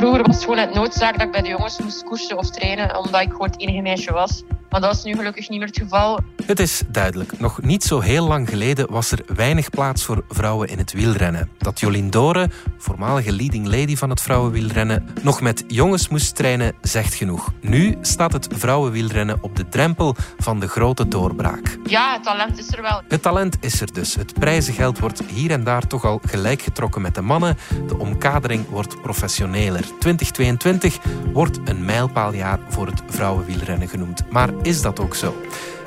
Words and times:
Vroeger 0.00 0.22
was 0.22 0.34
het 0.34 0.44
gewoon 0.44 0.58
het 0.58 0.74
noodzaak 0.74 1.18
dat 1.18 1.26
ik 1.26 1.32
bij 1.32 1.42
de 1.42 1.48
jongens 1.48 1.78
moest 1.78 2.04
koersen 2.04 2.38
of 2.38 2.50
trainen, 2.50 2.96
omdat 2.98 3.20
ik 3.20 3.30
gewoon 3.30 3.50
het 3.50 3.60
enige 3.60 3.80
meisje 3.80 4.12
was. 4.12 4.42
Maar 4.70 4.80
dat 4.80 4.94
is 4.94 5.02
nu 5.02 5.14
gelukkig 5.14 5.48
niet 5.48 5.58
meer 5.58 5.68
het 5.68 5.78
geval. 5.78 6.18
Het 6.46 6.60
is 6.60 6.82
duidelijk. 6.88 7.40
Nog 7.40 7.62
niet 7.62 7.84
zo 7.84 8.00
heel 8.00 8.26
lang 8.26 8.48
geleden 8.48 8.90
was 8.90 9.10
er 9.10 9.22
weinig 9.34 9.70
plaats 9.70 10.04
voor 10.04 10.24
vrouwen 10.28 10.68
in 10.68 10.78
het 10.78 10.92
wielrennen. 10.92 11.50
Dat 11.58 11.80
Jolien 11.80 12.10
Dore, 12.10 12.50
voormalige 12.78 13.32
leading 13.32 13.66
lady 13.66 13.96
van 13.96 14.10
het 14.10 14.20
vrouwenwielrennen, 14.20 15.08
nog 15.22 15.40
met 15.40 15.64
jongens 15.66 16.08
moest 16.08 16.34
trainen, 16.34 16.74
zegt 16.80 17.14
genoeg. 17.14 17.52
Nu 17.60 17.98
staat 18.00 18.32
het 18.32 18.48
vrouwenwielrennen 18.50 19.38
op 19.40 19.56
de 19.56 19.68
drempel 19.68 20.16
van 20.38 20.60
de 20.60 20.68
grote 20.68 21.08
doorbraak. 21.08 21.78
Ja, 21.84 22.12
het 22.12 22.22
talent 22.22 22.58
is 22.58 22.72
er 22.72 22.82
wel. 22.82 23.02
Het 23.08 23.22
talent 23.22 23.56
is 23.60 23.80
er 23.80 23.92
dus. 23.92 24.14
Het 24.14 24.34
prijzengeld 24.34 24.98
wordt 24.98 25.22
hier 25.26 25.50
en 25.50 25.64
daar 25.64 25.86
toch 25.86 26.04
al 26.04 26.20
gelijk 26.26 26.62
getrokken 26.62 27.02
met 27.02 27.14
de 27.14 27.22
mannen. 27.22 27.56
De 27.86 27.98
omkadering 27.98 28.68
wordt 28.68 29.02
professioneler. 29.02 29.84
2022 29.98 30.98
wordt 31.32 31.58
een 31.64 31.84
mijlpaaljaar 31.84 32.58
voor 32.68 32.86
het 32.86 33.02
vrouwenwielrennen 33.08 33.88
genoemd. 33.88 34.22
Maar 34.30 34.59
is 34.62 34.82
dat 34.82 35.00
ook 35.00 35.14
zo? 35.14 35.34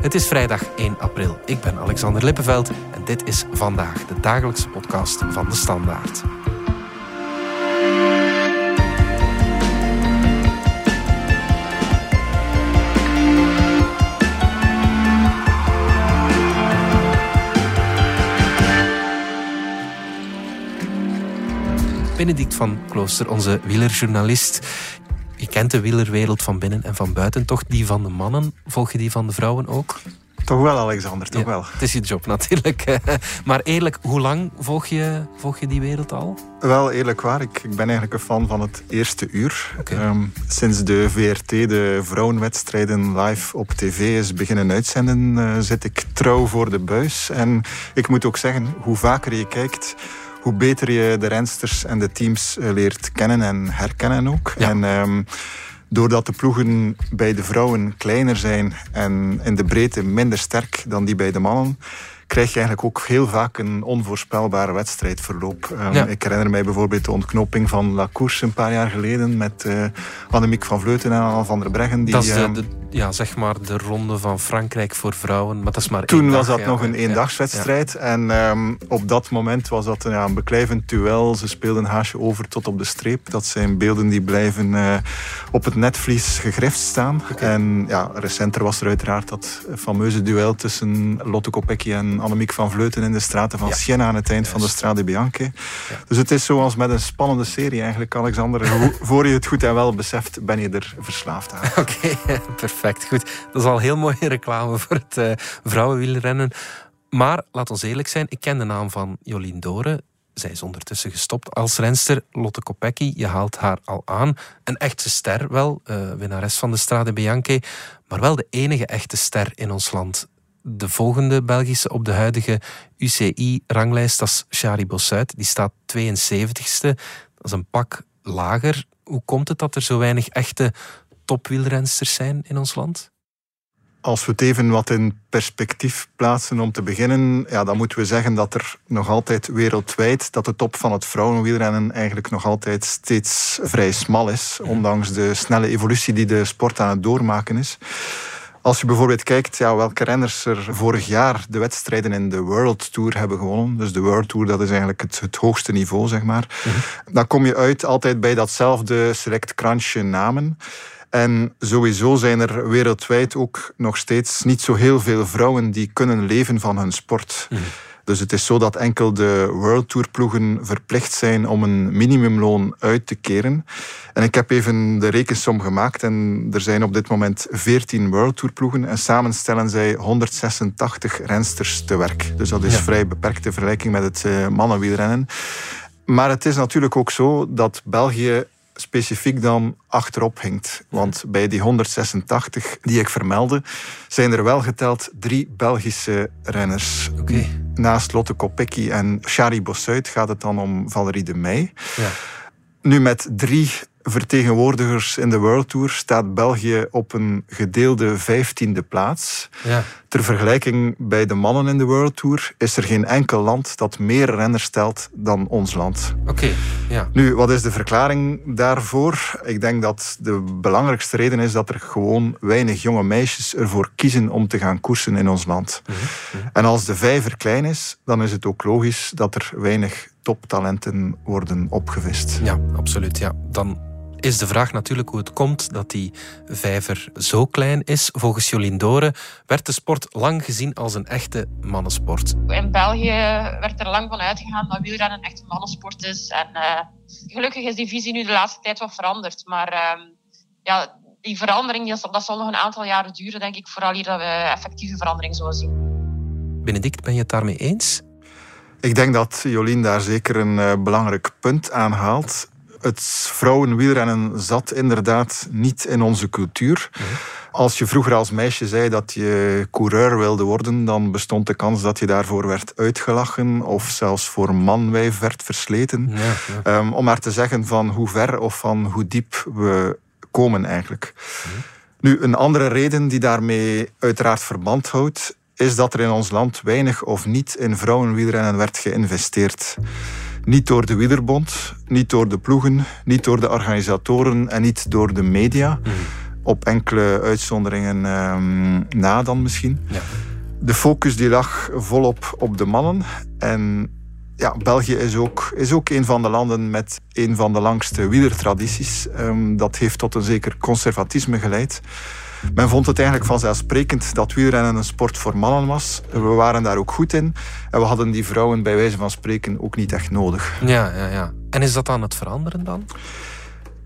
Het 0.02 0.14
is 0.14 0.28
vrijdag 0.28 0.64
1 0.76 1.00
april. 1.00 1.40
Ik 1.46 1.62
ben 1.62 1.78
Alexander 1.78 2.24
Lippenveld 2.24 2.70
en 2.70 3.06
dit 3.06 3.28
is 3.28 3.46
vandaag 3.52 4.06
de 4.06 4.20
dagelijkse 4.20 4.70
podcast 4.70 5.24
van 5.30 5.50
de 5.50 5.56
Standaard. 5.56 6.22
Benedict 22.18 22.54
van 22.54 22.80
Klooster, 22.90 23.30
onze 23.30 23.60
wielerjournalist. 23.64 24.68
Je 25.36 25.48
kent 25.48 25.72
de 25.72 25.80
wielerwereld 25.80 26.44
van 26.44 26.60
binnen 26.60 26.84
en 26.84 26.96
van 26.96 27.14
buiten. 27.14 27.46
Toch 27.46 27.64
die 27.64 27.86
van 27.86 28.04
de 28.04 28.10
mannen, 28.10 28.54
volg 28.66 28.92
je 28.92 28.98
die 28.98 29.12
van 29.12 29.28
de 29.28 29.34
vrouwen 29.34 29.68
ook? 29.68 30.00
Toch 30.46 30.62
wel, 30.62 30.78
Alexander, 30.78 31.30
toch 31.30 31.44
wel. 31.44 31.66
Het 31.72 31.82
is 31.82 31.94
je 31.94 32.00
job 32.00 32.26
natuurlijk. 32.26 33.00
Maar 33.46 33.60
eerlijk, 33.64 33.98
hoe 34.02 34.20
lang 34.20 34.52
volg 34.60 34.86
je, 34.86 35.22
volg 35.38 35.60
je 35.60 35.68
die 35.68 35.82
wereld 35.82 36.12
al? 36.12 36.38
Wel, 36.60 36.92
eerlijk 36.92 37.22
waar. 37.22 37.42
Ik, 37.42 37.64
ik 37.64 37.70
ben 37.70 37.90
eigenlijk 37.90 38.14
een 38.14 38.20
fan 38.20 38.48
van 38.48 38.62
het 38.62 38.84
eerste 38.90 39.28
uur. 39.32 39.76
Ehm, 39.84 40.24
sinds 40.48 40.84
de 40.84 41.10
VRT 41.10 41.50
de 41.50 42.00
vrouwenwedstrijden 42.04 43.20
live 43.20 43.58
op 43.58 43.70
tv 43.70 44.00
is 44.00 44.34
beginnen 44.34 44.72
uitzenden, 44.72 45.38
uh, 45.38 45.60
zit 45.60 45.84
ik 45.84 46.04
trouw 46.14 46.46
voor 46.46 46.70
de 46.70 46.80
buis. 46.80 47.30
En 47.30 47.62
ik 47.94 48.08
moet 48.08 48.26
ook 48.26 48.38
zeggen, 48.38 48.76
hoe 48.82 48.96
vaker 48.96 49.34
je 49.34 49.48
kijkt, 49.48 49.96
hoe 50.44 50.54
beter 50.54 50.92
je 50.92 51.18
de 51.18 51.28
rensters 51.28 51.86
en 51.86 52.00
de 52.00 52.12
teams 52.12 52.58
eh, 52.58 52.72
leert 52.72 53.12
kennen 53.12 53.42
en 53.42 53.70
herkennen 53.70 54.28
ook. 54.28 54.54
En 54.58 54.84
um, 54.84 55.26
doordat 55.90 56.26
de 56.26 56.32
ploegen 56.32 56.98
bij 57.12 57.34
de 57.34 57.44
vrouwen 57.44 57.98
kleiner 57.98 58.36
zijn 58.36 58.74
en 58.92 59.40
in 59.44 59.56
de 59.56 59.64
breedte 59.64 60.04
minder 60.04 60.38
sterk 60.38 60.84
dan 60.88 61.06
die 61.06 61.16
bij 61.16 61.32
de 61.32 61.40
mannen, 61.40 61.80
krijg 62.28 62.54
je 62.54 62.60
eigenlijk 62.60 62.88
ook 62.88 63.04
heel 63.08 63.28
vaak 63.28 63.58
een 63.58 63.84
onvoorspelbare 63.84 64.72
wedstrijdverloop. 64.72 65.70
Um, 65.96 66.08
Ik 66.08 66.24
herinner 66.24 66.50
mij 66.50 66.64
bijvoorbeeld 66.64 67.06
de 67.06 67.12
ontknoping 67.12 67.70
van 67.70 67.94
La 67.94 68.08
Course 68.14 68.46
een 68.46 68.54
paar 68.54 68.72
jaar 68.72 68.90
geleden 68.90 69.38
met 69.38 69.64
uh, 69.68 69.86
Annemiek 70.30 70.66
van 70.66 70.80
Vleuten 70.80 71.12
en 71.12 71.22
Anne 71.22 71.44
van 71.44 71.60
der 71.60 71.72
Breggen. 71.72 72.04
Die, 72.04 72.14
dat 72.14 72.24
is 72.24 72.34
de, 72.34 72.40
um, 72.40 72.54
de, 72.54 72.64
ja, 72.90 73.12
zeg 73.12 73.36
maar 73.36 73.56
de 73.62 73.78
ronde 73.78 74.18
van 74.18 74.40
Frankrijk 74.40 74.96
voor 74.96 75.14
vrouwen. 75.14 75.56
Maar 75.64 75.72
dat 75.72 75.82
is 75.82 75.90
maar 75.90 76.06
Toen 76.06 76.32
was 76.32 76.48
dat 76.48 76.66
nog 76.66 76.82
een 76.82 76.94
eendagswedstrijd. 76.94 77.96
En 77.96 78.30
um, 78.30 78.78
op 78.88 79.08
dat 79.08 79.30
moment 79.30 79.68
was 79.68 79.86
dat 79.86 80.04
ja, 80.04 80.26
een 80.26 80.34
beklijvend 80.34 80.90
duel. 80.90 81.36
Ze 81.36 81.48
speelden 81.48 81.86
haasje 81.86 82.20
over 82.20 82.48
tot 82.48 82.68
op 82.68 82.78
de 82.78 82.84
streep. 82.84 83.30
Dat 83.30 83.46
zijn 83.46 83.78
beelden 83.78 84.08
die 84.08 84.22
blijven 84.22 84.72
uh, 84.72 84.96
op 85.52 85.64
het 85.66 85.76
netvlies 85.76 86.40
gegrift 86.40 86.80
staan. 86.80 87.22
Okay. 87.32 87.50
En 87.50 87.86
ja, 87.88 88.12
recenter 88.14 88.64
was 88.64 88.82
er 88.82 88.88
uiteraard 88.88 89.28
dat 89.28 89.62
fameuze 89.76 90.22
duel 90.22 90.56
tussen 90.56 91.20
Lotte 91.24 91.50
Kopecky 91.50 91.92
en 91.94 92.13
Annemiek 92.20 92.54
van 92.54 92.72
Vleuten 92.72 93.04
in 93.04 93.12
de 93.12 93.20
straten 93.20 93.60
van 93.60 93.68
ja. 93.68 93.74
Siena 93.74 94.08
aan 94.08 94.16
het 94.16 94.30
eind 94.30 94.48
van 94.48 94.62
de 94.62 94.68
Strade 94.68 95.04
Bianche. 95.04 95.44
Ja. 95.44 95.52
Dus 96.08 96.18
het 96.18 96.32
is 96.32 96.46
zoals 96.46 96.76
met 96.76 96.90
een 96.90 97.00
spannende 97.00 97.44
serie 97.44 97.82
eigenlijk, 97.82 98.16
Alexander. 98.16 98.68
Voor 99.02 99.28
je 99.28 99.34
het 99.34 99.46
goed 99.46 99.64
en 99.64 99.74
wel 99.74 99.96
beseft, 99.96 100.46
ben 100.46 100.60
je 100.60 100.70
er 100.70 100.96
verslaafd 101.00 101.54
aan. 101.54 101.66
Oké, 101.84 101.96
okay, 102.24 102.40
perfect. 102.56 103.06
Goed. 103.06 103.32
Dat 103.52 103.62
is 103.62 103.68
al 103.68 103.78
heel 103.78 103.98
mooie 103.98 104.28
reclame 104.28 104.78
voor 104.78 104.96
het 104.96 105.18
uh, 105.18 105.32
vrouwenwielrennen. 105.64 106.52
Maar 107.10 107.42
laat 107.52 107.70
ons 107.70 107.82
eerlijk 107.82 108.08
zijn, 108.08 108.26
ik 108.30 108.40
ken 108.40 108.58
de 108.58 108.64
naam 108.64 108.92
van 108.92 109.18
Jolien 109.22 109.60
Dore. 109.60 110.04
Zij 110.34 110.52
is 110.52 110.64
ondertussen 110.64 111.12
gestopt 111.12 111.54
als 111.54 111.78
renster. 111.78 112.24
Lotte 112.32 112.62
Kopecky, 112.62 113.14
je 113.16 113.28
haalt 113.28 113.58
haar 113.58 113.78
al 113.84 114.02
aan. 114.06 114.38
Een 114.64 114.78
echte 114.78 115.10
ster 115.10 115.48
wel, 115.52 115.82
uh, 115.86 116.14
winnares 116.14 116.58
van 116.58 116.72
de 116.72 116.78
Strade 116.78 117.14
Bianche. 117.14 117.62
Maar 118.08 118.20
wel 118.20 118.36
de 118.36 118.48
enige 118.50 118.86
echte 118.86 119.18
ster 119.18 119.52
in 119.56 119.72
ons 119.72 119.92
land 119.92 120.28
de 120.64 120.90
volgende 120.90 121.44
Belgische 121.44 121.90
op 121.90 122.06
de 122.06 122.12
huidige 122.12 122.62
UCI-ranglijst, 122.98 124.20
dat 124.20 124.28
is 124.28 124.46
Shari 124.50 124.86
Bossuit. 124.86 125.36
Die 125.36 125.46
staat 125.46 125.72
72ste. 125.98 126.92
Dat 127.36 127.46
is 127.46 127.52
een 127.52 127.66
pak 127.70 128.02
lager. 128.22 128.86
Hoe 129.04 129.22
komt 129.26 129.48
het 129.48 129.58
dat 129.58 129.76
er 129.76 129.82
zo 129.82 129.98
weinig 129.98 130.28
echte 130.28 130.74
topwielrensters 131.26 132.14
zijn 132.14 132.42
in 132.48 132.58
ons 132.58 132.76
land? 132.76 133.12
Als 134.02 134.26
we 134.26 134.32
het 134.32 134.42
even 134.42 134.70
wat 134.70 134.90
in 134.90 135.20
perspectief 135.30 136.08
plaatsen 136.16 136.60
om 136.60 136.72
te 136.72 136.82
beginnen, 136.82 137.46
ja, 137.50 137.64
dan 137.64 137.78
moeten 137.78 137.98
we 137.98 138.06
zeggen 138.06 138.34
dat 138.34 138.54
er 138.54 138.76
nog 138.88 139.10
altijd 139.10 139.48
wereldwijd, 139.48 140.32
dat 140.32 140.46
de 140.46 140.56
top 140.56 140.76
van 140.76 140.92
het 140.92 141.06
vrouwenwielrennen 141.06 141.92
eigenlijk 141.92 142.30
nog 142.30 142.46
altijd 142.46 142.86
steeds 142.86 143.60
vrij 143.62 143.92
smal 143.92 144.30
is, 144.30 144.60
ondanks 144.64 145.14
de 145.14 145.34
snelle 145.34 145.68
evolutie 145.68 146.14
die 146.14 146.26
de 146.26 146.46
sport 146.46 146.80
aan 146.80 146.90
het 146.90 147.04
doormaken 147.04 147.58
is. 147.58 147.78
Als 148.64 148.80
je 148.80 148.86
bijvoorbeeld 148.86 149.24
kijkt 149.24 149.58
ja, 149.58 149.76
welke 149.76 150.04
renners 150.04 150.46
er 150.46 150.68
vorig 150.70 151.08
jaar 151.08 151.46
de 151.50 151.60
wedstrijden 151.60 152.12
in 152.12 152.30
de 152.30 152.40
World 152.40 152.94
Tour 152.94 153.18
hebben 153.18 153.38
gewonnen. 153.38 153.78
Dus 153.78 153.94
de 153.94 154.00
World 154.00 154.28
Tour, 154.28 154.46
dat 154.46 154.62
is 154.62 154.70
eigenlijk 154.70 155.02
het, 155.02 155.20
het 155.20 155.36
hoogste 155.36 155.72
niveau, 155.72 156.08
zeg 156.08 156.24
maar. 156.24 156.62
Mm-hmm. 156.66 156.82
Dan 157.14 157.28
kom 157.28 157.46
je 157.46 157.56
uit 157.56 157.86
altijd 157.86 158.20
bij 158.20 158.36
datzelfde 158.36 159.14
select 159.14 159.56
krantje 159.56 160.04
namen. 160.04 160.58
En 161.10 161.54
sowieso 161.60 162.16
zijn 162.16 162.40
er 162.40 162.70
wereldwijd 162.70 163.36
ook 163.36 163.74
nog 163.78 163.98
steeds 163.98 164.44
niet 164.44 164.62
zo 164.62 164.74
heel 164.74 165.00
veel 165.00 165.28
vrouwen 165.28 165.72
die 165.72 165.90
kunnen 165.94 166.26
leven 166.26 166.60
van 166.60 166.78
hun 166.78 166.92
sport. 166.92 167.48
Mm-hmm. 167.50 167.68
Dus 168.04 168.20
het 168.20 168.34
is 168.34 168.46
zo 168.46 168.58
dat 168.58 168.76
enkel 168.76 169.14
de 169.14 169.50
World 169.52 169.90
Tour 169.90 170.10
ploegen 170.12 170.60
verplicht 170.62 171.14
zijn 171.14 171.48
om 171.48 171.64
een 171.64 171.98
minimumloon 171.98 172.76
uit 172.80 173.08
te 173.08 173.16
keren. 173.16 173.66
En 174.14 174.24
ik 174.24 174.36
heb 174.36 174.50
even 174.50 175.00
de 175.00 175.08
rekensom 175.08 175.62
gemaakt 175.62 176.04
en 176.04 176.48
er 176.52 176.62
zijn 176.62 176.84
op 176.84 176.94
dit 176.94 177.10
moment 177.10 177.48
14 177.50 178.10
World 178.10 178.38
Tour 178.38 178.54
ploegen 178.54 178.86
en 178.86 178.98
samen 178.98 179.34
stellen 179.34 179.70
zij 179.70 179.94
186 179.94 181.26
rensters 181.26 181.86
te 181.86 181.98
werk. 181.98 182.34
Dus 182.38 182.50
dat 182.50 182.64
is 182.64 182.74
ja. 182.74 182.82
vrij 182.82 183.08
beperkte 183.08 183.52
vergelijking 183.52 183.94
met 183.94 184.04
het 184.04 184.24
uh, 184.26 184.48
mannenwielrennen. 184.48 185.28
Maar 186.06 186.30
het 186.30 186.46
is 186.46 186.56
natuurlijk 186.56 186.96
ook 186.96 187.12
zo 187.12 187.54
dat 187.54 187.82
België 187.86 188.46
specifiek 188.76 189.42
dan 189.42 189.78
achterop 189.88 190.42
hinkt. 190.42 190.86
Want 190.90 191.24
bij 191.28 191.48
die 191.48 191.62
186 191.62 192.78
die 192.82 193.00
ik 193.00 193.10
vermeldde, 193.10 193.64
zijn 194.08 194.32
er 194.32 194.44
wel 194.44 194.62
geteld 194.62 195.10
drie 195.20 195.54
Belgische 195.58 196.30
renners. 196.44 197.10
Okay. 197.20 197.50
Naast 197.74 198.14
Lotte 198.14 198.34
Kopecky 198.34 198.90
en 198.90 199.20
Shari 199.26 199.62
Bossuit 199.62 200.08
gaat 200.08 200.28
het 200.28 200.42
dan 200.42 200.60
om 200.60 200.90
Valerie 200.90 201.24
de 201.24 201.36
Meij. 201.36 201.74
Ja. 201.96 202.10
Nu 202.82 203.00
met 203.00 203.28
drie 203.32 203.72
vertegenwoordigers 204.04 205.18
in 205.18 205.30
de 205.30 205.38
World 205.38 205.70
Tour 205.70 205.90
staat 205.90 206.34
België 206.34 206.86
op 206.92 207.14
een 207.14 207.44
gedeelde 207.48 208.18
vijftiende 208.18 208.82
plaats. 208.82 209.50
Ja. 209.64 209.84
Ter 210.08 210.24
vergelijking 210.24 210.96
bij 210.98 211.26
de 211.26 211.34
mannen 211.34 211.68
in 211.68 211.78
de 211.78 211.84
World 211.84 212.16
Tour 212.16 212.54
is 212.58 212.78
er 212.78 212.84
geen 212.84 213.06
enkel 213.06 213.42
land 213.42 213.78
dat 213.78 214.00
meer 214.00 214.36
renners 214.36 214.64
stelt 214.64 215.10
dan 215.14 215.48
ons 215.48 215.74
land. 215.74 216.14
Oké, 216.22 216.30
okay, 216.32 216.54
ja. 216.90 217.10
Nu, 217.14 217.36
wat 217.36 217.50
is 217.50 217.62
de 217.62 217.72
verklaring 217.72 218.42
daarvoor? 218.56 219.40
Ik 219.44 219.62
denk 219.62 219.82
dat 219.82 220.18
de 220.20 220.44
belangrijkste 220.62 221.18
reden 221.18 221.40
is 221.40 221.52
dat 221.52 221.70
er 221.70 221.80
gewoon 221.80 222.38
weinig 222.40 222.82
jonge 222.82 223.04
meisjes 223.04 223.56
ervoor 223.56 223.92
kiezen 223.96 224.30
om 224.30 224.48
te 224.48 224.58
gaan 224.58 224.80
koersen 224.80 225.16
in 225.16 225.30
ons 225.30 225.46
land. 225.46 225.82
Mm 225.86 225.96
-hmm. 225.96 226.50
En 226.54 226.66
als 226.66 226.86
de 226.86 226.96
vijver 226.96 227.38
klein 227.38 227.66
is, 227.66 227.98
dan 228.06 228.24
is 228.24 228.32
het 228.32 228.46
ook 228.46 228.64
logisch 228.64 229.12
dat 229.16 229.36
er 229.36 229.52
weinig 229.56 230.12
toptalenten 230.22 231.16
worden 231.24 231.68
opgevist. 231.70 232.40
Ja, 232.44 232.60
absoluut. 232.76 233.18
Ja. 233.18 233.32
Dan 233.52 233.78
is 234.24 234.38
de 234.38 234.48
vraag 234.48 234.72
natuurlijk 234.72 235.10
hoe 235.10 235.20
het 235.20 235.34
komt 235.34 235.74
dat 235.74 235.90
die 235.90 236.14
vijver 236.46 237.08
zo 237.16 237.46
klein 237.46 237.84
is. 237.84 238.10
Volgens 238.14 238.50
Jolien 238.50 238.78
Dore 238.78 239.14
werd 239.46 239.66
de 239.66 239.72
sport 239.72 240.08
lang 240.10 240.46
gezien 240.46 240.74
als 240.74 240.94
een 240.94 241.06
echte 241.06 241.48
mannensport. 241.62 242.34
In 242.48 242.72
België 242.72 243.12
werd 243.60 243.80
er 243.80 243.90
lang 243.90 244.10
van 244.10 244.20
uitgegaan 244.20 244.68
dat 244.70 244.80
wielrennen 244.82 245.18
een 245.18 245.24
echte 245.24 245.44
mannensport 245.48 246.04
is. 246.04 246.28
En 246.28 246.50
uh, 246.54 246.80
gelukkig 247.28 247.64
is 247.64 247.76
die 247.76 247.88
visie 247.88 248.14
nu 248.14 248.24
de 248.24 248.32
laatste 248.32 248.60
tijd 248.62 248.80
wat 248.80 248.96
veranderd. 248.96 249.42
Maar 249.46 249.74
uh, 249.74 250.06
ja, 250.64 251.00
die 251.22 251.38
verandering 251.38 252.00
dat 252.00 252.24
zal 252.24 252.38
nog 252.38 252.48
een 252.48 252.56
aantal 252.56 252.86
jaren 252.86 253.14
duren, 253.14 253.40
denk 253.40 253.56
ik, 253.56 253.68
vooral 253.68 253.94
hier 253.94 254.04
dat 254.04 254.20
we 254.20 254.26
effectieve 254.26 254.98
verandering 254.98 255.36
zullen 255.36 255.54
zien. 255.54 255.72
Benedict, 256.64 257.02
ben 257.04 257.14
je 257.14 257.20
het 257.20 257.30
daarmee 257.30 257.56
eens? 257.56 258.02
Ik 258.80 258.96
denk 258.96 259.14
dat 259.14 259.42
Jolien 259.44 259.82
daar 259.82 260.02
zeker 260.02 260.36
een 260.36 260.58
uh, 260.58 260.74
belangrijk 260.84 261.32
punt 261.40 261.72
aan 261.72 261.92
haalt. 261.92 262.52
Het 262.84 263.02
vrouwenwielrennen 263.32 264.40
zat 264.40 264.74
inderdaad 264.74 265.48
niet 265.52 265.86
in 265.86 266.02
onze 266.02 266.30
cultuur. 266.30 266.90
Als 267.52 267.78
je 267.78 267.86
vroeger 267.86 268.14
als 268.14 268.32
meisje 268.32 268.68
zei 268.68 268.90
dat 268.90 269.14
je 269.14 269.68
coureur 269.72 270.18
wilde 270.18 270.44
worden, 270.44 270.86
dan 270.86 271.12
bestond 271.12 271.48
de 271.48 271.54
kans 271.54 271.82
dat 271.82 272.00
je 272.00 272.06
daarvoor 272.06 272.48
werd 272.48 272.74
uitgelachen 272.76 273.62
of 273.62 273.90
zelfs 273.90 274.30
voor 274.30 274.56
manwijf 274.56 275.20
werd 275.20 275.44
versleten. 275.44 276.12
Ja, 276.14 276.34
ehm, 276.64 276.94
om 276.94 277.04
maar 277.04 277.20
te 277.20 277.32
zeggen 277.32 277.66
van 277.66 277.90
hoe 277.90 278.08
ver 278.08 278.40
of 278.40 278.60
van 278.60 278.86
hoe 278.86 279.08
diep 279.08 279.46
we 279.54 279.98
komen 280.32 280.66
eigenlijk. 280.66 281.14
Nu, 282.00 282.18
een 282.22 282.36
andere 282.36 282.68
reden 282.68 283.08
die 283.08 283.20
daarmee 283.20 283.90
uiteraard 284.00 284.42
verband 284.42 284.88
houdt, 284.88 285.36
is 285.56 285.76
dat 285.76 285.94
er 285.94 286.00
in 286.00 286.10
ons 286.10 286.32
land 286.32 286.62
weinig 286.64 287.04
of 287.04 287.26
niet 287.26 287.56
in 287.56 287.78
vrouwenwielrennen 287.78 288.58
werd 288.58 288.78
geïnvesteerd. 288.78 289.78
Niet 290.44 290.68
door 290.68 290.86
de 290.86 290.96
wielerbond, 290.96 291.74
niet 291.88 292.10
door 292.10 292.28
de 292.28 292.38
ploegen, 292.38 292.86
niet 293.06 293.24
door 293.24 293.40
de 293.40 293.50
organisatoren 293.50 294.50
en 294.50 294.62
niet 294.62 294.92
door 294.92 295.14
de 295.14 295.24
media. 295.24 295.80
Mhm. 295.82 295.92
Op 296.44 296.66
enkele 296.66 297.20
uitzonderingen 297.24 298.06
um, 298.06 298.86
na 298.90 299.24
dan 299.24 299.42
misschien. 299.42 299.80
Ja. 299.88 300.02
De 300.60 300.74
focus 300.74 301.16
die 301.16 301.30
lag 301.30 301.70
volop 301.74 302.36
op 302.40 302.58
de 302.58 302.66
mannen. 302.66 303.02
En 303.38 303.92
ja, 304.36 304.56
België 304.58 304.94
is 304.94 305.16
ook, 305.16 305.54
is 305.56 305.72
ook 305.72 305.90
een 305.90 306.06
van 306.06 306.22
de 306.22 306.30
landen 306.30 306.70
met 306.70 307.02
een 307.12 307.36
van 307.36 307.54
de 307.54 307.60
langste 307.60 308.08
wielertradities. 308.08 309.08
Um, 309.20 309.58
dat 309.58 309.78
heeft 309.78 309.98
tot 309.98 310.16
een 310.16 310.22
zeker 310.22 310.58
conservatisme 310.58 311.40
geleid. 311.40 311.82
Men 312.54 312.70
vond 312.70 312.86
het 312.86 312.98
eigenlijk 312.98 313.28
vanzelfsprekend 313.28 314.16
dat 314.16 314.34
wielrennen 314.34 314.76
een 314.76 314.84
sport 314.84 315.18
voor 315.18 315.38
mannen 315.38 315.68
was. 315.68 316.02
We 316.12 316.20
waren 316.20 316.64
daar 316.64 316.78
ook 316.78 316.92
goed 316.92 317.14
in. 317.14 317.36
En 317.72 317.80
we 317.80 317.86
hadden 317.86 318.12
die 318.12 318.26
vrouwen 318.26 318.64
bij 318.64 318.76
wijze 318.76 318.98
van 318.98 319.12
spreken 319.12 319.62
ook 319.62 319.76
niet 319.76 319.92
echt 319.92 320.12
nodig. 320.12 320.62
Ja, 320.66 320.92
ja, 320.96 321.08
ja. 321.08 321.32
En 321.50 321.62
is 321.62 321.74
dat 321.74 321.90
aan 321.90 322.02
het 322.02 322.16
veranderen 322.16 322.64
dan? 322.64 322.86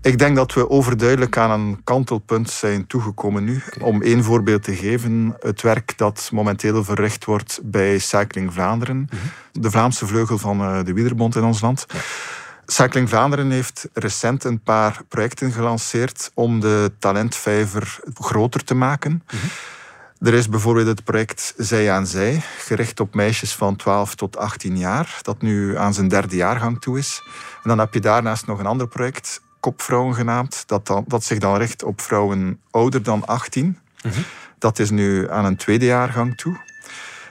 Ik 0.02 0.18
denk 0.18 0.36
dat 0.36 0.54
we 0.54 0.70
overduidelijk 0.70 1.36
aan 1.36 1.60
een 1.60 1.80
kantelpunt 1.84 2.50
zijn 2.50 2.86
toegekomen 2.86 3.44
nu. 3.44 3.62
Om 3.80 4.02
één 4.02 4.24
voorbeeld 4.24 4.62
te 4.62 4.74
geven, 4.74 5.36
het 5.40 5.62
werk 5.62 5.98
dat 5.98 6.28
momenteel 6.32 6.84
verricht 6.84 7.24
wordt 7.24 7.60
bij 7.62 7.98
Cycling 7.98 8.52
Vlaanderen, 8.52 8.96
mhm. 8.96 9.16
de 9.52 9.70
Vlaamse 9.70 10.06
vleugel 10.06 10.38
van 10.38 10.60
eh, 10.60 10.84
de 10.84 10.92
Wielerbond 10.92 11.36
in 11.36 11.44
ons 11.44 11.60
land. 11.60 11.86
Cycling 12.70 13.08
Vlaanderen 13.08 13.50
heeft 13.50 13.88
recent 13.92 14.44
een 14.44 14.60
paar 14.60 15.00
projecten 15.08 15.52
gelanceerd 15.52 16.30
om 16.34 16.60
de 16.60 16.92
talentvijver 16.98 17.98
groter 18.14 18.64
te 18.64 18.74
maken. 18.74 19.22
Mhm. 19.26 19.46
Er 20.26 20.34
is 20.34 20.48
bijvoorbeeld 20.48 20.86
het 20.86 21.04
project 21.04 21.54
Zij 21.56 21.92
aan 21.92 22.06
Zij, 22.06 22.42
gericht 22.58 23.00
op 23.00 23.14
meisjes 23.14 23.52
van 23.52 23.76
12 23.76 24.14
tot 24.14 24.36
18 24.36 24.78
jaar, 24.78 25.18
dat 25.22 25.42
nu 25.42 25.78
aan 25.78 25.94
zijn 25.94 26.08
derde 26.08 26.36
jaargang 26.36 26.80
toe 26.80 26.98
is. 26.98 27.22
En 27.62 27.68
dan 27.68 27.78
heb 27.78 27.94
je 27.94 28.00
daarnaast 28.00 28.46
nog 28.46 28.58
een 28.58 28.66
ander 28.66 28.88
project, 28.88 29.40
Kopvrouwen 29.60 30.14
genaamd, 30.14 30.62
dat, 30.66 30.86
dan, 30.86 31.04
dat 31.06 31.24
zich 31.24 31.38
dan 31.38 31.56
richt 31.56 31.82
op 31.82 32.00
vrouwen 32.00 32.60
ouder 32.70 33.02
dan 33.02 33.26
18. 33.26 33.78
Mhm. 34.02 34.20
Dat 34.58 34.78
is 34.78 34.90
nu 34.90 35.30
aan 35.30 35.44
een 35.44 35.56
tweede 35.56 35.84
jaargang 35.84 36.36
toe. 36.36 36.67